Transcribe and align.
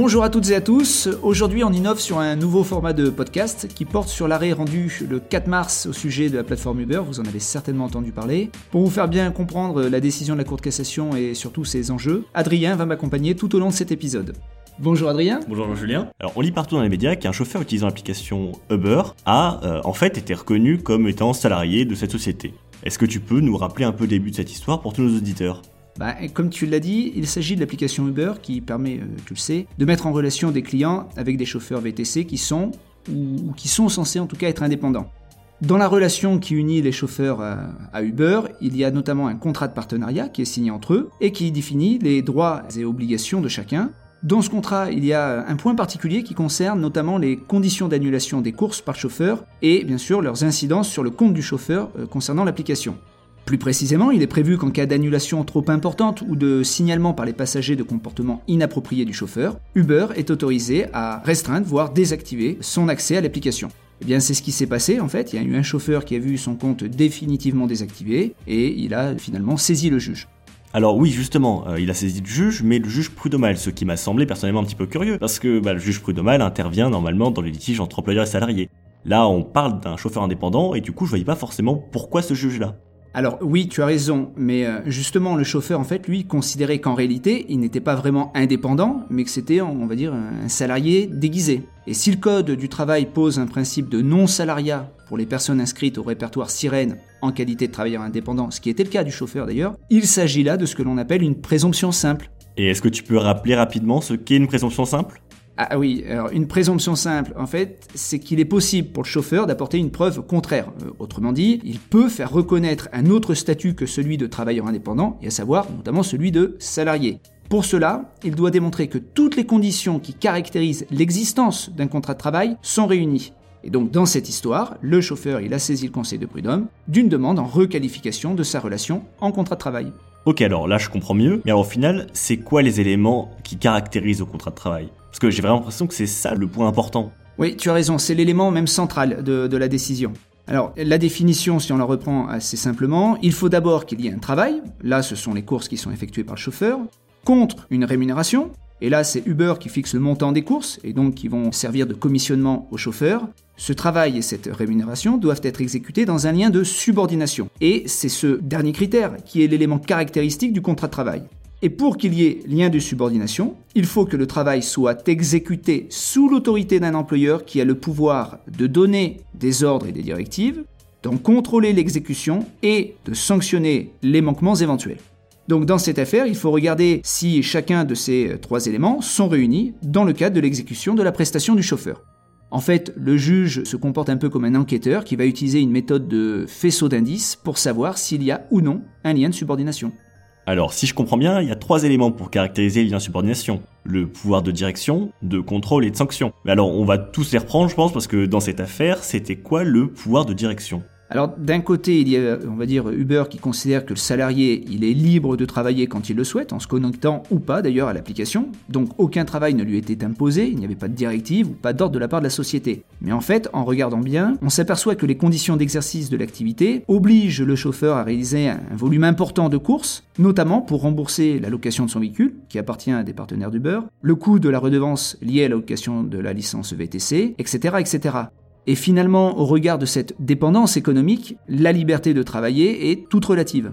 Bonjour 0.00 0.22
à 0.22 0.30
toutes 0.30 0.48
et 0.50 0.54
à 0.54 0.60
tous. 0.60 1.08
Aujourd'hui, 1.24 1.64
on 1.64 1.72
innove 1.72 1.98
sur 1.98 2.20
un 2.20 2.36
nouveau 2.36 2.62
format 2.62 2.92
de 2.92 3.10
podcast 3.10 3.66
qui 3.66 3.84
porte 3.84 4.08
sur 4.08 4.28
l'arrêt 4.28 4.52
rendu 4.52 5.02
le 5.10 5.18
4 5.18 5.48
mars 5.48 5.86
au 5.86 5.92
sujet 5.92 6.30
de 6.30 6.36
la 6.36 6.44
plateforme 6.44 6.78
Uber. 6.78 7.00
Vous 7.04 7.18
en 7.18 7.24
avez 7.24 7.40
certainement 7.40 7.86
entendu 7.86 8.12
parler. 8.12 8.52
Pour 8.70 8.82
vous 8.82 8.90
faire 8.90 9.08
bien 9.08 9.32
comprendre 9.32 9.82
la 9.82 9.98
décision 9.98 10.34
de 10.34 10.38
la 10.38 10.44
Cour 10.44 10.58
de 10.58 10.62
cassation 10.62 11.16
et 11.16 11.34
surtout 11.34 11.64
ses 11.64 11.90
enjeux, 11.90 12.26
Adrien 12.32 12.76
va 12.76 12.86
m'accompagner 12.86 13.34
tout 13.34 13.56
au 13.56 13.58
long 13.58 13.70
de 13.70 13.74
cet 13.74 13.90
épisode. 13.90 14.36
Bonjour 14.78 15.08
Adrien. 15.08 15.40
Bonjour 15.48 15.74
Julien. 15.74 16.08
Alors 16.20 16.32
on 16.36 16.42
lit 16.42 16.52
partout 16.52 16.76
dans 16.76 16.82
les 16.82 16.88
médias 16.88 17.16
qu'un 17.16 17.32
chauffeur 17.32 17.60
utilisant 17.60 17.86
l'application 17.86 18.52
Uber 18.70 19.02
a 19.26 19.58
euh, 19.64 19.80
en 19.82 19.94
fait 19.94 20.16
été 20.16 20.32
reconnu 20.32 20.78
comme 20.78 21.08
étant 21.08 21.32
salarié 21.32 21.84
de 21.84 21.96
cette 21.96 22.12
société. 22.12 22.54
Est-ce 22.84 23.00
que 23.00 23.06
tu 23.06 23.18
peux 23.18 23.40
nous 23.40 23.56
rappeler 23.56 23.84
un 23.84 23.90
peu 23.90 24.04
le 24.04 24.10
début 24.10 24.30
de 24.30 24.36
cette 24.36 24.52
histoire 24.52 24.80
pour 24.80 24.92
tous 24.92 25.02
nos 25.02 25.16
auditeurs? 25.16 25.60
Bah, 25.98 26.14
comme 26.32 26.48
tu 26.48 26.64
l'as 26.66 26.78
dit, 26.78 27.12
il 27.16 27.26
s'agit 27.26 27.56
de 27.56 27.60
l'application 27.60 28.06
Uber 28.06 28.34
qui 28.40 28.60
permet, 28.60 28.98
euh, 28.98 29.06
tu 29.26 29.34
le 29.34 29.38
sais, 29.38 29.66
de 29.78 29.84
mettre 29.84 30.06
en 30.06 30.12
relation 30.12 30.52
des 30.52 30.62
clients 30.62 31.08
avec 31.16 31.36
des 31.36 31.44
chauffeurs 31.44 31.80
VTC 31.80 32.24
qui 32.24 32.38
sont, 32.38 32.70
ou, 33.12 33.52
qui 33.56 33.66
sont 33.66 33.88
censés 33.88 34.20
en 34.20 34.26
tout 34.26 34.36
cas 34.36 34.48
être 34.48 34.62
indépendants. 34.62 35.10
Dans 35.60 35.76
la 35.76 35.88
relation 35.88 36.38
qui 36.38 36.54
unit 36.54 36.82
les 36.82 36.92
chauffeurs 36.92 37.40
à, 37.40 38.02
Uber, 38.02 38.42
il 38.60 38.76
y 38.76 38.84
a 38.84 38.92
notamment 38.92 39.26
un 39.26 39.34
contrat 39.34 39.66
de 39.66 39.74
partenariat 39.74 40.28
qui 40.28 40.42
est 40.42 40.44
signé 40.44 40.70
entre 40.70 40.94
eux 40.94 41.10
et 41.20 41.32
qui 41.32 41.50
définit 41.50 41.98
les 41.98 42.22
droits 42.22 42.62
et 42.78 42.84
obligations 42.84 43.40
de 43.40 43.48
chacun. 43.48 43.90
Dans 44.22 44.40
ce 44.40 44.50
contrat, 44.50 44.92
il 44.92 45.04
y 45.04 45.12
a 45.12 45.44
un 45.48 45.56
point 45.56 45.74
particulier 45.74 46.22
qui 46.22 46.34
concerne 46.34 46.80
notamment 46.80 47.18
les 47.18 47.36
conditions 47.36 47.88
d'annulation 47.88 48.40
des 48.40 48.52
courses 48.52 48.80
par 48.80 48.94
chauffeur 48.94 49.44
et 49.60 49.82
bien 49.82 49.98
sûr 49.98 50.22
leurs 50.22 50.44
incidences 50.44 50.88
sur 50.88 51.02
le 51.02 51.10
compte 51.10 51.34
du 51.34 51.42
chauffeur 51.42 51.90
euh, 51.98 52.06
concernant 52.06 52.44
l'application. 52.44 52.96
Plus 53.48 53.56
précisément, 53.56 54.10
il 54.10 54.20
est 54.20 54.26
prévu 54.26 54.58
qu'en 54.58 54.70
cas 54.70 54.84
d'annulation 54.84 55.42
trop 55.42 55.64
importante 55.68 56.22
ou 56.28 56.36
de 56.36 56.62
signalement 56.62 57.14
par 57.14 57.24
les 57.24 57.32
passagers 57.32 57.76
de 57.76 57.82
comportements 57.82 58.42
inappropriés 58.46 59.06
du 59.06 59.14
chauffeur, 59.14 59.58
Uber 59.74 60.08
est 60.16 60.30
autorisé 60.30 60.84
à 60.92 61.22
restreindre, 61.24 61.66
voire 61.66 61.94
désactiver 61.94 62.58
son 62.60 62.90
accès 62.90 63.16
à 63.16 63.22
l'application. 63.22 63.68
Eh 64.02 64.04
bien, 64.04 64.20
c'est 64.20 64.34
ce 64.34 64.42
qui 64.42 64.52
s'est 64.52 64.66
passé 64.66 65.00
en 65.00 65.08
fait. 65.08 65.32
Il 65.32 65.36
y 65.36 65.42
a 65.42 65.48
eu 65.48 65.56
un 65.56 65.62
chauffeur 65.62 66.04
qui 66.04 66.14
a 66.14 66.18
vu 66.18 66.36
son 66.36 66.56
compte 66.56 66.84
définitivement 66.84 67.66
désactivé 67.66 68.34
et 68.46 68.68
il 68.78 68.92
a 68.92 69.16
finalement 69.16 69.56
saisi 69.56 69.88
le 69.88 69.98
juge. 69.98 70.28
Alors 70.74 70.98
oui, 70.98 71.10
justement, 71.10 71.66
euh, 71.68 71.80
il 71.80 71.88
a 71.88 71.94
saisi 71.94 72.20
le 72.20 72.26
juge, 72.26 72.62
mais 72.62 72.78
le 72.78 72.88
juge 72.90 73.08
prud'homal, 73.08 73.56
ce 73.56 73.70
qui 73.70 73.86
m'a 73.86 73.96
semblé 73.96 74.26
personnellement 74.26 74.60
un 74.60 74.64
petit 74.64 74.74
peu 74.74 74.84
curieux, 74.84 75.16
parce 75.16 75.38
que 75.38 75.58
bah, 75.58 75.72
le 75.72 75.78
juge 75.78 76.02
prud'homal 76.02 76.42
intervient 76.42 76.90
normalement 76.90 77.30
dans 77.30 77.40
les 77.40 77.50
litiges 77.50 77.80
entre 77.80 78.00
employeurs 78.00 78.24
et 78.24 78.30
salariés. 78.30 78.68
Là, 79.06 79.26
on 79.26 79.42
parle 79.42 79.80
d'un 79.80 79.96
chauffeur 79.96 80.22
indépendant, 80.22 80.74
et 80.74 80.82
du 80.82 80.92
coup, 80.92 81.06
je 81.06 81.10
voyais 81.12 81.24
pas 81.24 81.34
forcément 81.34 81.76
pourquoi 81.76 82.20
ce 82.20 82.34
juge-là. 82.34 82.76
Alors 83.14 83.38
oui, 83.40 83.68
tu 83.68 83.82
as 83.82 83.86
raison, 83.86 84.32
mais 84.36 84.66
euh, 84.66 84.80
justement 84.86 85.34
le 85.34 85.44
chauffeur 85.44 85.80
en 85.80 85.84
fait 85.84 86.06
lui 86.06 86.24
considérait 86.24 86.78
qu'en 86.78 86.94
réalité 86.94 87.46
il 87.48 87.58
n'était 87.58 87.80
pas 87.80 87.94
vraiment 87.94 88.30
indépendant, 88.34 89.04
mais 89.10 89.24
que 89.24 89.30
c'était 89.30 89.60
on 89.60 89.86
va 89.86 89.94
dire 89.94 90.12
un 90.12 90.48
salarié 90.48 91.06
déguisé. 91.06 91.62
Et 91.86 91.94
si 91.94 92.10
le 92.10 92.18
code 92.18 92.50
du 92.50 92.68
travail 92.68 93.06
pose 93.06 93.38
un 93.38 93.46
principe 93.46 93.88
de 93.88 94.02
non-salariat 94.02 94.92
pour 95.08 95.16
les 95.16 95.26
personnes 95.26 95.60
inscrites 95.60 95.96
au 95.96 96.02
répertoire 96.02 96.50
sirène 96.50 96.98
en 97.22 97.32
qualité 97.32 97.66
de 97.66 97.72
travailleur 97.72 98.02
indépendant, 98.02 98.50
ce 98.50 98.60
qui 98.60 98.68
était 98.68 98.84
le 98.84 98.90
cas 98.90 99.04
du 99.04 99.10
chauffeur 99.10 99.46
d'ailleurs, 99.46 99.74
il 99.88 100.06
s'agit 100.06 100.44
là 100.44 100.56
de 100.56 100.66
ce 100.66 100.76
que 100.76 100.82
l'on 100.82 100.98
appelle 100.98 101.22
une 101.22 101.40
présomption 101.40 101.92
simple. 101.92 102.30
Et 102.58 102.68
est-ce 102.68 102.82
que 102.82 102.88
tu 102.88 103.02
peux 103.02 103.16
rappeler 103.16 103.54
rapidement 103.54 104.00
ce 104.00 104.14
qu'est 104.14 104.36
une 104.36 104.48
présomption 104.48 104.84
simple? 104.84 105.22
Ah 105.60 105.76
oui, 105.76 106.04
alors 106.08 106.30
une 106.30 106.46
présomption 106.46 106.94
simple, 106.94 107.32
en 107.36 107.46
fait, 107.46 107.88
c'est 107.96 108.20
qu'il 108.20 108.38
est 108.38 108.44
possible 108.44 108.90
pour 108.90 109.02
le 109.02 109.08
chauffeur 109.08 109.48
d'apporter 109.48 109.78
une 109.78 109.90
preuve 109.90 110.22
contraire. 110.22 110.70
Euh, 110.82 110.90
autrement 111.00 111.32
dit, 111.32 111.60
il 111.64 111.80
peut 111.80 112.08
faire 112.08 112.30
reconnaître 112.30 112.88
un 112.92 113.06
autre 113.06 113.34
statut 113.34 113.74
que 113.74 113.84
celui 113.84 114.18
de 114.18 114.28
travailleur 114.28 114.68
indépendant, 114.68 115.18
et 115.20 115.26
à 115.26 115.30
savoir 115.30 115.66
notamment 115.72 116.04
celui 116.04 116.30
de 116.30 116.54
salarié. 116.60 117.18
Pour 117.48 117.64
cela, 117.64 118.14
il 118.22 118.36
doit 118.36 118.52
démontrer 118.52 118.86
que 118.86 118.98
toutes 118.98 119.34
les 119.34 119.46
conditions 119.46 119.98
qui 119.98 120.14
caractérisent 120.14 120.86
l'existence 120.92 121.70
d'un 121.70 121.88
contrat 121.88 122.14
de 122.14 122.18
travail 122.18 122.56
sont 122.62 122.86
réunies. 122.86 123.32
Et 123.64 123.70
donc 123.70 123.90
dans 123.90 124.06
cette 124.06 124.28
histoire, 124.28 124.76
le 124.80 125.00
chauffeur 125.00 125.40
il 125.40 125.52
a 125.54 125.58
saisi 125.58 125.86
le 125.86 125.92
conseil 125.92 126.18
de 126.18 126.26
prud'homme 126.26 126.66
d'une 126.86 127.08
demande 127.08 127.40
en 127.40 127.46
requalification 127.46 128.34
de 128.34 128.42
sa 128.44 128.60
relation 128.60 129.02
en 129.20 129.32
contrat 129.32 129.56
de 129.56 129.60
travail. 129.60 129.92
Ok 130.26 130.42
alors 130.42 130.68
là 130.68 130.78
je 130.78 130.88
comprends 130.88 131.14
mieux, 131.14 131.42
mais 131.44 131.50
alors, 131.50 131.62
au 131.62 131.68
final 131.68 132.06
c'est 132.12 132.36
quoi 132.36 132.62
les 132.62 132.80
éléments 132.80 133.30
qui 133.42 133.56
caractérisent 133.56 134.20
le 134.20 134.26
contrat 134.26 134.50
de 134.50 134.56
travail? 134.56 134.88
Parce 135.10 135.18
que 135.18 135.30
j'ai 135.30 135.42
vraiment 135.42 135.56
l'impression 135.56 135.86
que 135.86 135.94
c'est 135.94 136.06
ça 136.06 136.34
le 136.34 136.46
point 136.46 136.68
important. 136.68 137.12
Oui, 137.38 137.56
tu 137.56 137.70
as 137.70 137.72
raison, 137.72 137.98
c'est 137.98 138.14
l'élément 138.14 138.50
même 138.50 138.66
central 138.66 139.22
de, 139.22 139.56
la 139.56 139.68
décision. 139.68 140.12
Alors, 140.48 140.72
la 140.76 140.98
définition, 140.98 141.58
si 141.60 141.72
on 141.72 141.76
la 141.76 141.84
reprend 141.84 142.26
assez 142.26 142.56
simplement, 142.56 143.16
il 143.22 143.32
faut 143.32 143.48
d'abord 143.48 143.86
qu'il 143.86 144.00
y 144.00 144.08
ait 144.08 144.12
un 144.12 144.18
travail, 144.18 144.60
là 144.82 145.02
ce 145.02 145.14
sont 145.14 145.34
les 145.34 145.42
courses 145.42 145.68
qui 145.68 145.76
sont 145.76 145.90
effectuées 145.90 146.24
par 146.24 146.34
le 146.34 146.40
chauffeur, 146.40 146.78
contre 147.24 147.66
une 147.70 147.84
rémunération, 147.84 148.50
et 148.80 148.88
là 148.88 149.04
c'est 149.04 149.24
Uber 149.26 149.54
qui 149.60 149.68
fixe 149.68 149.94
le 149.94 150.00
montant 150.00 150.32
des 150.32 150.42
courses, 150.42 150.80
et 150.84 150.92
donc 150.92 151.14
qui 151.14 151.28
vont 151.28 151.52
servir 151.52 151.86
de 151.86 151.94
commissionnement 151.94 152.66
au 152.70 152.76
chauffeur. 152.76 153.28
Ce 153.56 153.72
travail 153.72 154.16
et 154.16 154.22
cette 154.22 154.48
rémunération 154.52 155.16
doivent 155.16 155.40
être 155.42 155.60
exécutés 155.60 156.06
dans 156.06 156.26
un 156.26 156.32
lien 156.32 156.48
de 156.48 156.64
subordination. 156.64 157.50
Et 157.60 157.84
c'est 157.86 158.08
ce 158.08 158.38
dernier 158.40 158.72
critère 158.72 159.16
qui 159.24 159.44
est 159.44 159.48
l'élément 159.48 159.78
caractéristique 159.78 160.52
du 160.52 160.62
contrat 160.62 160.86
de 160.86 160.92
travail. 160.92 161.22
Et 161.60 161.70
pour 161.70 161.96
qu'il 161.96 162.14
y 162.14 162.24
ait 162.24 162.40
lien 162.46 162.68
de 162.68 162.78
subordination, 162.78 163.56
il 163.74 163.84
faut 163.84 164.04
que 164.04 164.16
le 164.16 164.28
travail 164.28 164.62
soit 164.62 165.08
exécuté 165.08 165.86
sous 165.90 166.28
l'autorité 166.28 166.78
d'un 166.78 166.94
employeur 166.94 167.44
qui 167.44 167.60
a 167.60 167.64
le 167.64 167.74
pouvoir 167.74 168.38
de 168.56 168.68
donner 168.68 169.20
des 169.34 169.64
ordres 169.64 169.88
et 169.88 169.92
des 169.92 170.02
directives, 170.02 170.62
d'en 171.02 171.16
contrôler 171.16 171.72
l'exécution 171.72 172.46
et 172.62 172.94
de 173.06 173.14
sanctionner 173.14 173.92
les 174.02 174.20
manquements 174.20 174.54
éventuels. 174.54 174.98
Donc 175.48 175.64
dans 175.64 175.78
cette 175.78 175.98
affaire, 175.98 176.26
il 176.26 176.36
faut 176.36 176.50
regarder 176.50 177.00
si 177.02 177.42
chacun 177.42 177.84
de 177.84 177.94
ces 177.94 178.36
trois 178.40 178.66
éléments 178.66 179.00
sont 179.00 179.28
réunis 179.28 179.72
dans 179.82 180.04
le 180.04 180.12
cadre 180.12 180.36
de 180.36 180.40
l'exécution 180.40 180.94
de 180.94 181.02
la 181.02 181.10
prestation 181.10 181.54
du 181.54 181.62
chauffeur. 181.62 182.02
En 182.50 182.60
fait, 182.60 182.94
le 182.96 183.16
juge 183.16 183.64
se 183.64 183.76
comporte 183.76 184.10
un 184.10 184.16
peu 184.16 184.30
comme 184.30 184.44
un 184.44 184.54
enquêteur 184.54 185.04
qui 185.04 185.16
va 185.16 185.26
utiliser 185.26 185.60
une 185.60 185.70
méthode 185.70 186.08
de 186.08 186.44
faisceau 186.46 186.88
d'indices 186.88 187.36
pour 187.36 187.58
savoir 187.58 187.98
s'il 187.98 188.22
y 188.22 188.30
a 188.30 188.46
ou 188.50 188.60
non 188.60 188.82
un 189.04 189.12
lien 189.12 189.28
de 189.28 189.34
subordination. 189.34 189.92
Alors, 190.48 190.72
si 190.72 190.86
je 190.86 190.94
comprends 190.94 191.18
bien, 191.18 191.42
il 191.42 191.48
y 191.48 191.50
a 191.50 191.56
trois 191.56 191.84
éléments 191.84 192.10
pour 192.10 192.30
caractériser 192.30 192.82
les 192.82 192.88
liens 192.88 192.96
de 192.96 193.02
subordination. 193.02 193.60
Le 193.84 194.06
pouvoir 194.06 194.40
de 194.40 194.50
direction, 194.50 195.12
de 195.20 195.40
contrôle 195.40 195.84
et 195.84 195.90
de 195.90 195.96
sanction. 195.96 196.32
Mais 196.46 196.52
alors, 196.52 196.70
on 196.72 196.86
va 196.86 196.96
tous 196.96 197.32
les 197.32 197.38
reprendre, 197.38 197.68
je 197.68 197.74
pense, 197.74 197.92
parce 197.92 198.06
que 198.06 198.24
dans 198.24 198.40
cette 198.40 198.58
affaire, 198.58 199.04
c'était 199.04 199.36
quoi 199.36 199.62
le 199.62 199.88
pouvoir 199.88 200.24
de 200.24 200.32
direction? 200.32 200.82
Alors 201.10 201.34
d'un 201.38 201.60
côté, 201.60 202.00
il 202.00 202.08
y 202.08 202.16
a, 202.16 202.38
on 202.46 202.56
va 202.56 202.66
dire, 202.66 202.88
Uber 202.90 203.24
qui 203.30 203.38
considère 203.38 203.84
que 203.86 203.90
le 203.90 203.96
salarié, 203.96 204.64
il 204.68 204.84
est 204.84 204.92
libre 204.92 205.36
de 205.36 205.44
travailler 205.44 205.86
quand 205.86 206.10
il 206.10 206.16
le 206.16 206.24
souhaite, 206.24 206.52
en 206.52 206.60
se 206.60 206.66
connectant 206.66 207.22
ou 207.30 207.38
pas 207.38 207.62
d'ailleurs 207.62 207.88
à 207.88 207.94
l'application. 207.94 208.48
Donc 208.68 208.90
aucun 208.98 209.24
travail 209.24 209.54
ne 209.54 209.62
lui 209.62 209.78
était 209.78 210.04
imposé, 210.04 210.48
il 210.48 210.58
n'y 210.58 210.64
avait 210.64 210.74
pas 210.74 210.88
de 210.88 210.94
directive 210.94 211.48
ou 211.48 211.52
pas 211.52 211.72
d'ordre 211.72 211.94
de 211.94 211.98
la 211.98 212.08
part 212.08 212.20
de 212.20 212.24
la 212.24 212.30
société. 212.30 212.82
Mais 213.00 213.12
en 213.12 213.20
fait, 213.20 213.48
en 213.52 213.64
regardant 213.64 213.98
bien, 213.98 214.36
on 214.42 214.50
s'aperçoit 214.50 214.96
que 214.96 215.06
les 215.06 215.16
conditions 215.16 215.56
d'exercice 215.56 216.10
de 216.10 216.16
l'activité 216.16 216.84
obligent 216.88 217.42
le 217.42 217.56
chauffeur 217.56 217.96
à 217.96 218.04
réaliser 218.04 218.48
un 218.48 218.76
volume 218.76 219.04
important 219.04 219.48
de 219.48 219.56
courses, 219.56 220.04
notamment 220.18 220.60
pour 220.60 220.82
rembourser 220.82 221.38
la 221.38 221.48
location 221.48 221.86
de 221.86 221.90
son 221.90 222.00
véhicule, 222.00 222.34
qui 222.48 222.58
appartient 222.58 222.92
à 222.92 223.02
des 223.02 223.14
partenaires 223.14 223.50
d'Uber, 223.50 223.80
le 224.02 224.14
coût 224.14 224.38
de 224.38 224.48
la 224.48 224.58
redevance 224.58 225.16
liée 225.22 225.44
à 225.44 225.48
la 225.48 225.54
location 225.54 226.02
de 226.02 226.18
la 226.18 226.32
licence 226.32 226.72
VTC, 226.74 227.34
etc., 227.38 227.76
etc. 227.78 228.18
Et 228.68 228.74
finalement, 228.74 229.38
au 229.38 229.46
regard 229.46 229.78
de 229.78 229.86
cette 229.86 230.14
dépendance 230.18 230.76
économique, 230.76 231.38
la 231.48 231.72
liberté 231.72 232.12
de 232.12 232.22
travailler 232.22 232.90
est 232.90 233.08
toute 233.08 233.24
relative. 233.24 233.72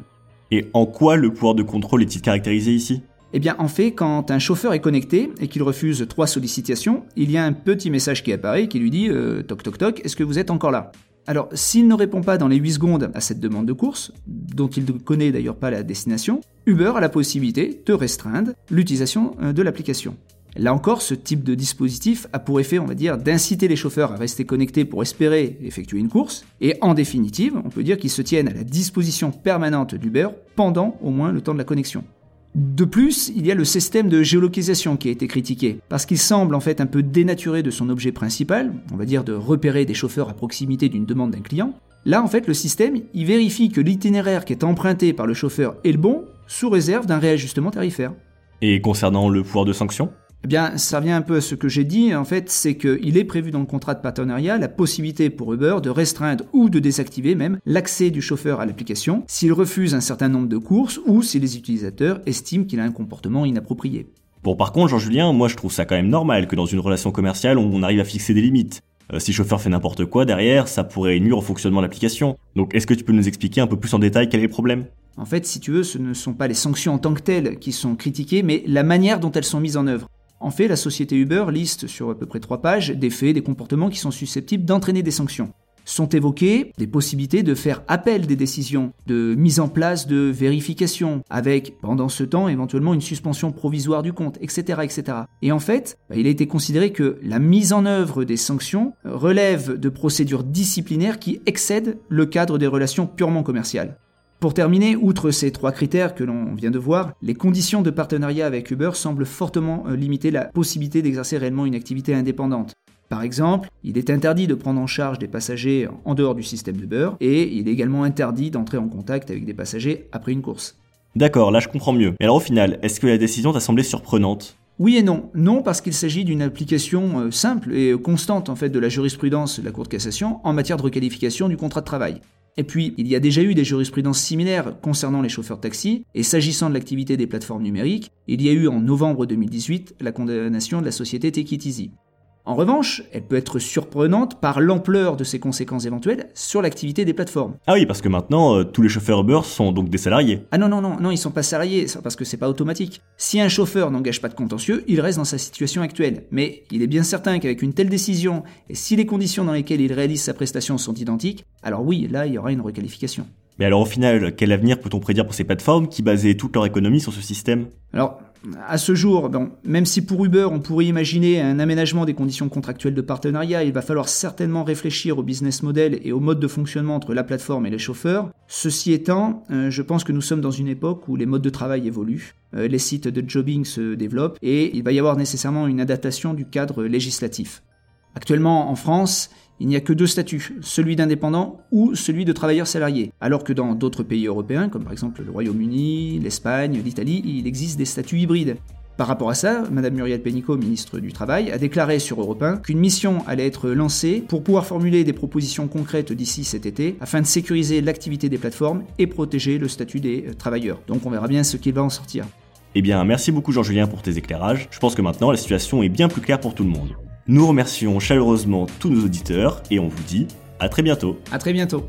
Et 0.51 0.67
en 0.71 0.85
quoi 0.85 1.17
le 1.17 1.33
pouvoir 1.33 1.53
de 1.53 1.63
contrôle 1.63 2.01
est-il 2.01 2.21
caractérisé 2.21 2.71
ici? 2.71 3.01
Eh 3.33 3.39
bien, 3.39 3.57
en 3.59 3.67
fait, 3.67 3.91
quand 3.91 4.31
un 4.31 4.39
chauffeur 4.39 4.71
est 4.71 4.79
connecté 4.79 5.31
et 5.41 5.49
qu'il 5.49 5.63
refuse 5.63 6.05
trois 6.07 6.27
sollicitations, 6.27 7.03
il 7.17 7.29
y 7.29 7.35
a 7.35 7.43
un 7.43 7.51
petit 7.51 7.89
message 7.89 8.23
qui 8.23 8.31
apparaît 8.31 8.69
qui 8.69 8.79
lui 8.79 8.89
dit 8.89 9.09
euh, 9.09 9.43
Toc 9.43 9.63
toc 9.63 9.77
toc, 9.77 10.01
est-ce 10.05 10.15
que 10.15 10.23
vous 10.23 10.39
êtes 10.39 10.49
encore 10.49 10.71
là? 10.71 10.93
Alors, 11.27 11.49
s'il 11.51 11.89
ne 11.89 11.93
répond 11.93 12.21
pas 12.21 12.37
dans 12.37 12.47
les 12.47 12.55
8 12.55 12.71
secondes 12.71 13.11
à 13.13 13.19
cette 13.19 13.41
demande 13.41 13.65
de 13.65 13.73
course, 13.73 14.13
dont 14.27 14.69
il 14.69 14.85
ne 14.85 14.91
connaît 14.93 15.33
d'ailleurs 15.33 15.57
pas 15.57 15.71
la 15.71 15.83
destination, 15.83 16.39
Uber 16.67 16.93
a 16.95 17.01
la 17.01 17.09
possibilité 17.09 17.81
de 17.85 17.91
restreindre 17.91 18.53
l'utilisation 18.71 19.35
euh, 19.41 19.51
de 19.51 19.61
l'application. 19.61 20.15
Là 20.57 20.73
encore, 20.73 21.01
ce 21.01 21.13
type 21.13 21.43
de 21.43 21.53
dispositif 21.53 22.27
a 22.31 22.39
pour 22.39 22.61
effet, 22.61 22.79
on 22.79 22.85
va 22.85 22.93
dire, 22.93 23.17
d'inciter 23.17 23.67
les 23.67 23.75
chauffeurs 23.75 24.13
à 24.13 24.15
rester 24.15 24.45
connectés 24.45 24.85
pour 24.85 25.01
espérer 25.01 25.57
effectuer 25.61 25.99
une 25.99 26.07
course, 26.07 26.45
et 26.61 26.77
en 26.79 26.93
définitive, 26.93 27.57
on 27.65 27.69
peut 27.69 27.83
dire 27.83 27.97
qu'ils 27.97 28.09
se 28.09 28.21
tiennent 28.21 28.47
à 28.47 28.53
la 28.53 28.63
disposition 28.63 29.31
permanente 29.31 29.95
d'Uber 29.95 30.29
pendant 30.55 30.97
au 31.01 31.09
moins 31.09 31.33
le 31.33 31.41
temps 31.41 31.53
de 31.53 31.57
la 31.57 31.65
connexion. 31.65 32.05
De 32.55 32.85
plus, 32.85 33.33
il 33.35 33.45
y 33.45 33.51
a 33.51 33.55
le 33.55 33.65
système 33.65 34.07
de 34.07 34.23
géolocalisation 34.23 34.95
qui 34.95 35.09
a 35.09 35.11
été 35.11 35.27
critiqué, 35.27 35.79
parce 35.89 36.05
qu'il 36.05 36.17
semble 36.17 36.55
en 36.55 36.61
fait 36.61 36.79
un 36.79 36.85
peu 36.85 37.03
dénaturé 37.03 37.61
de 37.61 37.69
son 37.69 37.89
objet 37.89 38.13
principal, 38.13 38.71
on 38.93 38.95
va 38.95 39.03
dire 39.03 39.25
de 39.25 39.33
repérer 39.33 39.83
des 39.83 39.93
chauffeurs 39.93 40.29
à 40.29 40.33
proximité 40.33 40.87
d'une 40.87 41.05
demande 41.05 41.31
d'un 41.31 41.41
client. 41.41 41.73
Là, 42.05 42.23
en 42.23 42.27
fait, 42.27 42.47
le 42.47 42.53
système, 42.53 43.01
il 43.13 43.25
vérifie 43.25 43.69
que 43.69 43.81
l'itinéraire 43.81 44.45
qui 44.45 44.53
est 44.53 44.63
emprunté 44.63 45.11
par 45.11 45.27
le 45.27 45.33
chauffeur 45.33 45.75
est 45.83 45.91
le 45.91 45.97
bon, 45.97 46.23
sous 46.47 46.69
réserve 46.69 47.07
d'un 47.07 47.17
réajustement 47.19 47.71
tarifaire. 47.71 48.13
Et 48.61 48.79
concernant 48.79 49.27
le 49.27 49.43
pouvoir 49.43 49.65
de 49.65 49.73
sanction? 49.73 50.11
Eh 50.45 50.47
bien, 50.47 50.77
ça 50.77 50.99
revient 50.99 51.09
un 51.09 51.23
peu 51.23 51.37
à 51.37 51.41
ce 51.41 51.55
que 51.55 51.67
j'ai 51.67 51.83
dit, 51.83 52.13
en 52.13 52.23
fait, 52.23 52.51
c'est 52.51 52.77
qu'il 52.77 53.17
est 53.17 53.23
prévu 53.23 53.49
dans 53.49 53.61
le 53.61 53.65
contrat 53.65 53.95
de 53.95 54.01
partenariat 54.01 54.59
la 54.59 54.67
possibilité 54.67 55.31
pour 55.31 55.51
Uber 55.51 55.77
de 55.81 55.89
restreindre 55.89 56.43
ou 56.53 56.69
de 56.69 56.77
désactiver 56.77 57.33
même 57.33 57.57
l'accès 57.65 58.11
du 58.11 58.21
chauffeur 58.21 58.59
à 58.59 58.67
l'application 58.67 59.23
s'il 59.25 59.51
refuse 59.53 59.95
un 59.95 60.01
certain 60.01 60.29
nombre 60.29 60.47
de 60.47 60.59
courses 60.59 60.99
ou 61.07 61.23
si 61.23 61.39
les 61.39 61.57
utilisateurs 61.57 62.21
estiment 62.27 62.65
qu'il 62.65 62.79
a 62.79 62.83
un 62.83 62.91
comportement 62.91 63.43
inapproprié. 63.43 64.05
Bon, 64.43 64.55
par 64.55 64.71
contre, 64.71 64.89
Jean-Julien, 64.89 65.33
moi 65.33 65.47
je 65.47 65.55
trouve 65.55 65.71
ça 65.71 65.83
quand 65.83 65.95
même 65.95 66.09
normal 66.09 66.45
que 66.45 66.55
dans 66.55 66.67
une 66.67 66.79
relation 66.79 67.11
commerciale, 67.11 67.57
on 67.57 67.81
arrive 67.81 68.01
à 68.01 68.05
fixer 68.05 68.35
des 68.35 68.41
limites. 68.43 68.83
Euh, 69.13 69.17
si 69.17 69.31
le 69.31 69.37
chauffeur 69.37 69.59
fait 69.59 69.69
n'importe 69.69 70.05
quoi 70.05 70.25
derrière, 70.25 70.67
ça 70.67 70.83
pourrait 70.83 71.19
nuire 71.19 71.39
au 71.39 71.41
fonctionnement 71.41 71.79
de 71.79 71.85
l'application. 71.85 72.37
Donc 72.55 72.75
est-ce 72.75 72.85
que 72.85 72.93
tu 72.93 73.03
peux 73.03 73.13
nous 73.13 73.27
expliquer 73.27 73.61
un 73.61 73.67
peu 73.67 73.77
plus 73.77 73.95
en 73.95 73.99
détail 73.99 74.29
quel 74.29 74.41
est 74.41 74.43
le 74.43 74.49
problème? 74.49 74.85
En 75.17 75.25
fait, 75.25 75.47
si 75.47 75.59
tu 75.59 75.71
veux, 75.71 75.81
ce 75.81 75.97
ne 75.97 76.13
sont 76.13 76.33
pas 76.33 76.47
les 76.47 76.53
sanctions 76.53 76.93
en 76.93 76.99
tant 76.99 77.15
que 77.15 77.21
telles 77.21 77.57
qui 77.57 77.71
sont 77.71 77.95
critiquées, 77.95 78.43
mais 78.43 78.63
la 78.67 78.83
manière 78.83 79.19
dont 79.19 79.31
elles 79.31 79.43
sont 79.43 79.59
mises 79.59 79.77
en 79.77 79.87
œuvre. 79.87 80.07
En 80.39 80.51
fait, 80.51 80.67
la 80.67 80.75
société 80.75 81.15
Uber 81.15 81.45
liste 81.51 81.87
sur 81.87 82.09
à 82.09 82.15
peu 82.17 82.25
près 82.25 82.39
trois 82.39 82.61
pages 82.61 82.89
des 82.89 83.09
faits, 83.09 83.35
des 83.35 83.43
comportements 83.43 83.89
qui 83.89 83.99
sont 83.99 84.11
susceptibles 84.11 84.65
d'entraîner 84.65 85.03
des 85.03 85.11
sanctions 85.11 85.53
sont 85.85 86.09
évoquées 86.09 86.73
des 86.77 86.87
possibilités 86.87 87.43
de 87.43 87.55
faire 87.55 87.83
appel 87.87 88.25
des 88.25 88.35
décisions, 88.35 88.91
de 89.05 89.35
mise 89.35 89.59
en 89.59 89.69
place 89.69 90.07
de 90.07 90.17
vérification, 90.17 91.21
avec 91.29 91.79
pendant 91.79 92.09
ce 92.09 92.23
temps 92.23 92.49
éventuellement 92.49 92.93
une 92.93 93.01
suspension 93.01 93.51
provisoire 93.51 94.01
du 94.01 94.11
compte, 94.11 94.37
etc. 94.41 94.79
etc. 94.83 95.17
Et 95.41 95.51
en 95.51 95.59
fait, 95.59 95.97
bah, 96.09 96.15
il 96.17 96.27
a 96.27 96.31
été 96.31 96.47
considéré 96.47 96.91
que 96.91 97.19
la 97.21 97.39
mise 97.39 97.71
en 97.71 97.85
œuvre 97.85 98.23
des 98.23 98.37
sanctions 98.37 98.93
relève 99.05 99.79
de 99.79 99.89
procédures 99.89 100.43
disciplinaires 100.43 101.19
qui 101.19 101.39
excèdent 101.45 101.99
le 102.09 102.25
cadre 102.25 102.57
des 102.57 102.67
relations 102.67 103.07
purement 103.07 103.43
commerciales. 103.43 103.97
Pour 104.39 104.53
terminer, 104.53 104.95
outre 104.95 105.31
ces 105.31 105.51
trois 105.51 105.71
critères 105.71 106.13
que 106.13 106.23
l'on 106.23 106.53
vient 106.53 106.71
de 106.71 106.77
voir, 106.77 107.13
les 107.21 107.33
conditions 107.33 107.81
de 107.81 107.89
partenariat 107.89 108.45
avec 108.45 108.69
Uber 108.69 108.91
semblent 108.93 109.25
fortement 109.25 109.85
euh, 109.87 109.95
limiter 109.95 110.29
la 110.29 110.45
possibilité 110.45 111.01
d'exercer 111.01 111.37
réellement 111.37 111.65
une 111.65 111.73
activité 111.73 112.13
indépendante. 112.13 112.73
Par 113.09 113.21
exemple, 113.21 113.69
il 113.83 113.97
est 113.97 114.09
interdit 114.09 114.47
de 114.47 114.55
prendre 114.55 114.81
en 114.81 114.87
charge 114.87 115.19
des 115.19 115.27
passagers 115.27 115.87
en 116.05 116.15
dehors 116.15 116.35
du 116.35 116.43
système 116.43 116.77
de 116.77 116.85
beurre 116.85 117.17
et 117.21 117.55
il 117.55 117.67
est 117.67 117.71
également 117.71 118.03
interdit 118.03 118.51
d'entrer 118.51 118.77
en 118.77 118.87
contact 118.87 119.29
avec 119.29 119.45
des 119.45 119.53
passagers 119.53 120.07
après 120.11 120.31
une 120.31 120.41
course. 120.41 120.77
D'accord, 121.15 121.51
là 121.51 121.59
je 121.59 121.67
comprends 121.67 121.93
mieux. 121.93 122.13
Mais 122.19 122.25
alors 122.25 122.37
au 122.37 122.41
final, 122.41 122.79
est-ce 122.81 122.99
que 122.99 123.07
la 123.07 123.17
décision 123.17 123.53
t'a 123.53 123.59
semblé 123.59 123.83
surprenante? 123.83 124.57
Oui 124.79 124.97
et 124.97 125.03
non. 125.03 125.29
Non 125.33 125.61
parce 125.61 125.79
qu'il 125.79 125.93
s'agit 125.93 126.25
d'une 126.25 126.41
application 126.41 127.21
euh, 127.21 127.31
simple 127.31 127.73
et 127.73 127.93
constante 127.93 128.49
en 128.49 128.55
fait 128.55 128.69
de 128.69 128.79
la 128.79 128.89
jurisprudence 128.89 129.59
de 129.59 129.65
la 129.65 129.71
Cour 129.71 129.85
de 129.85 129.89
cassation 129.89 130.39
en 130.43 130.51
matière 130.51 130.77
de 130.77 130.83
requalification 130.83 131.47
du 131.47 131.55
contrat 131.55 131.81
de 131.81 131.85
travail. 131.85 132.21
Et 132.57 132.63
puis, 132.63 132.93
il 132.97 133.07
y 133.07 133.15
a 133.15 133.19
déjà 133.19 133.41
eu 133.41 133.53
des 133.53 133.65
jurisprudences 133.65 134.21
similaires 134.21 134.79
concernant 134.81 135.21
les 135.21 135.29
chauffeurs 135.29 135.59
taxi, 135.59 136.05
et 136.15 136.23
s'agissant 136.23 136.69
de 136.69 136.73
l'activité 136.73 137.17
des 137.17 137.27
plateformes 137.27 137.63
numériques, 137.63 138.11
il 138.27 138.41
y 138.41 138.49
a 138.49 138.53
eu 138.53 138.67
en 138.67 138.79
novembre 138.79 139.25
2018 139.25 139.95
la 139.99 140.13
condamnation 140.13 140.79
de 140.79 140.85
la 140.85 140.91
société 140.91 141.31
Take 141.31 141.55
It 141.55 141.65
Easy. 141.65 141.91
En 142.47 142.53
revanche, 142.53 143.01
elle 143.11 143.23
peut 143.23 143.37
être 143.37 143.57
surprenante 143.57 144.39
par 144.39 144.61
l'ampleur 144.61 145.17
de 145.17 145.23
ses 145.23 145.39
conséquences 145.39 145.85
éventuelles 145.85 146.27
sur 146.35 146.61
l'activité 146.61 147.03
des 147.03 147.13
plateformes. 147.13 147.55
Ah 147.65 147.73
oui, 147.73 147.87
parce 147.87 148.01
que 148.01 148.07
maintenant, 148.07 148.55
euh, 148.55 148.63
tous 148.63 148.83
les 148.83 148.89
chauffeurs 148.89 149.21
Uber 149.21 149.39
sont 149.43 149.71
donc 149.71 149.89
des 149.89 149.97
salariés. 149.97 150.43
Ah 150.51 150.59
non, 150.59 150.67
non, 150.67 150.79
non, 150.79 150.99
non, 150.99 151.09
ils 151.09 151.17
sont 151.17 151.31
pas 151.31 151.41
salariés, 151.41 151.87
parce 152.03 152.15
que 152.15 152.23
c'est 152.23 152.37
pas 152.37 152.47
automatique. 152.47 153.01
Si 153.17 153.41
un 153.41 153.49
chauffeur 153.49 153.89
n'engage 153.89 154.21
pas 154.21 154.29
de 154.29 154.35
contentieux, 154.35 154.83
il 154.87 155.01
reste 155.01 155.17
dans 155.17 155.25
sa 155.25 155.39
situation 155.39 155.81
actuelle. 155.81 156.25
Mais 156.29 156.65
il 156.69 156.83
est 156.83 156.87
bien 156.87 157.01
certain 157.01 157.39
qu'avec 157.39 157.63
une 157.63 157.73
telle 157.73 157.89
décision, 157.89 158.43
et 158.69 158.75
si 158.75 158.95
les 158.95 159.07
conditions 159.07 159.43
dans 159.43 159.53
lesquelles 159.53 159.81
il 159.81 159.91
réalise 159.91 160.21
sa 160.21 160.35
prestation 160.35 160.77
sont 160.77 160.93
identiques, 160.93 161.45
alors 161.63 161.83
oui, 161.83 162.07
là, 162.11 162.27
il 162.27 162.33
y 162.33 162.37
aura 162.37 162.51
une 162.51 162.61
requalification. 162.61 163.25
Mais 163.57 163.65
alors 163.65 163.81
au 163.81 163.85
final, 163.85 164.35
quel 164.35 164.51
avenir 164.51 164.79
peut-on 164.79 164.99
prédire 164.99 165.25
pour 165.25 165.33
ces 165.33 165.45
plateformes 165.45 165.87
qui 165.87 166.01
basaient 166.01 166.35
toute 166.35 166.53
leur 166.53 166.65
économie 166.65 166.99
sur 166.99 167.13
ce 167.13 167.21
système? 167.21 167.67
Alors, 167.93 168.19
à 168.67 168.77
ce 168.77 168.95
jour, 168.95 169.29
même 169.63 169.85
si 169.85 170.05
pour 170.05 170.23
Uber 170.23 170.47
on 170.51 170.59
pourrait 170.59 170.85
imaginer 170.85 171.41
un 171.41 171.59
aménagement 171.59 172.05
des 172.05 172.13
conditions 172.13 172.49
contractuelles 172.49 172.93
de 172.93 173.01
partenariat, 173.01 173.63
il 173.63 173.73
va 173.73 173.81
falloir 173.81 174.09
certainement 174.09 174.63
réfléchir 174.63 175.17
au 175.17 175.23
business 175.23 175.63
model 175.63 175.99
et 176.03 176.11
au 176.11 176.19
mode 176.19 176.39
de 176.39 176.47
fonctionnement 176.47 176.95
entre 176.95 177.13
la 177.13 177.23
plateforme 177.23 177.65
et 177.65 177.69
les 177.69 177.79
chauffeurs. 177.79 178.29
Ceci 178.47 178.93
étant, 178.93 179.43
euh, 179.51 179.69
je 179.69 179.81
pense 179.81 180.03
que 180.03 180.11
nous 180.11 180.21
sommes 180.21 180.41
dans 180.41 180.51
une 180.51 180.67
époque 180.67 181.07
où 181.07 181.15
les 181.15 181.25
modes 181.25 181.41
de 181.41 181.49
travail 181.49 181.87
évoluent, 181.87 182.35
euh, 182.55 182.67
les 182.67 182.79
sites 182.79 183.07
de 183.07 183.27
jobbing 183.27 183.65
se 183.65 183.95
développent 183.95 184.37
et 184.41 184.75
il 184.75 184.83
va 184.83 184.91
y 184.91 184.99
avoir 184.99 185.17
nécessairement 185.17 185.67
une 185.67 185.81
adaptation 185.81 186.33
du 186.33 186.45
cadre 186.45 186.83
législatif. 186.83 187.63
Actuellement 188.15 188.69
en 188.71 188.75
France, 188.75 189.29
il 189.59 189.67
n'y 189.67 189.75
a 189.75 189.81
que 189.81 189.93
deux 189.93 190.07
statuts, 190.07 190.57
celui 190.61 190.95
d'indépendant 190.95 191.61
ou 191.71 191.95
celui 191.95 192.25
de 192.25 192.33
travailleur 192.33 192.67
salarié, 192.67 193.11
alors 193.21 193.43
que 193.43 193.53
dans 193.53 193.73
d'autres 193.75 194.03
pays 194.03 194.27
européens, 194.27 194.69
comme 194.69 194.83
par 194.83 194.91
exemple 194.91 195.23
le 195.23 195.31
Royaume-Uni, 195.31 196.19
l'Espagne, 196.19 196.81
l'Italie, 196.83 197.21
il 197.25 197.47
existe 197.47 197.77
des 197.77 197.85
statuts 197.85 198.19
hybrides. 198.19 198.57
Par 198.97 199.07
rapport 199.07 199.29
à 199.29 199.35
ça, 199.35 199.63
Madame 199.71 199.95
Muriel 199.95 200.21
Pénicaud, 200.21 200.55
ministre 200.55 200.99
du 200.99 201.11
Travail, 201.11 201.51
a 201.51 201.57
déclaré 201.57 201.99
sur 201.99 202.21
Europe 202.21 202.41
1 202.41 202.57
qu'une 202.57 202.79
mission 202.79 203.23
allait 203.27 203.45
être 203.45 203.69
lancée 203.69 204.23
pour 204.25 204.41
pouvoir 204.41 204.65
formuler 204.65 205.03
des 205.03 205.11
propositions 205.11 205.67
concrètes 205.67 206.13
d'ici 206.13 206.45
cet 206.45 206.65
été 206.65 206.95
afin 207.01 207.19
de 207.19 207.25
sécuriser 207.25 207.81
l'activité 207.81 208.29
des 208.29 208.37
plateformes 208.37 208.83
et 208.97 209.07
protéger 209.07 209.57
le 209.57 209.67
statut 209.67 209.99
des 209.99 210.27
euh, 210.29 210.33
travailleurs. 210.33 210.79
Donc 210.87 211.05
on 211.05 211.09
verra 211.09 211.27
bien 211.27 211.43
ce 211.43 211.57
qu'il 211.57 211.73
va 211.73 211.83
en 211.83 211.89
sortir. 211.89 212.25
Eh 212.73 212.81
bien, 212.81 213.03
merci 213.03 213.33
beaucoup 213.33 213.51
Jean-Julien 213.51 213.87
pour 213.87 214.01
tes 214.01 214.17
éclairages. 214.17 214.69
Je 214.71 214.79
pense 214.79 214.95
que 214.95 215.01
maintenant 215.01 215.29
la 215.29 215.37
situation 215.37 215.83
est 215.83 215.89
bien 215.89 216.07
plus 216.07 216.21
claire 216.21 216.39
pour 216.39 216.55
tout 216.55 216.63
le 216.63 216.69
monde. 216.69 216.95
Nous 217.27 217.47
remercions 217.47 217.99
chaleureusement 217.99 218.67
tous 218.79 218.91
nos 218.91 219.03
auditeurs 219.03 219.63
et 219.71 219.79
on 219.79 219.87
vous 219.87 220.03
dit 220.03 220.27
à 220.59 220.69
très 220.69 220.83
bientôt. 220.83 221.19
À 221.31 221.39
très 221.39 221.53
bientôt. 221.53 221.83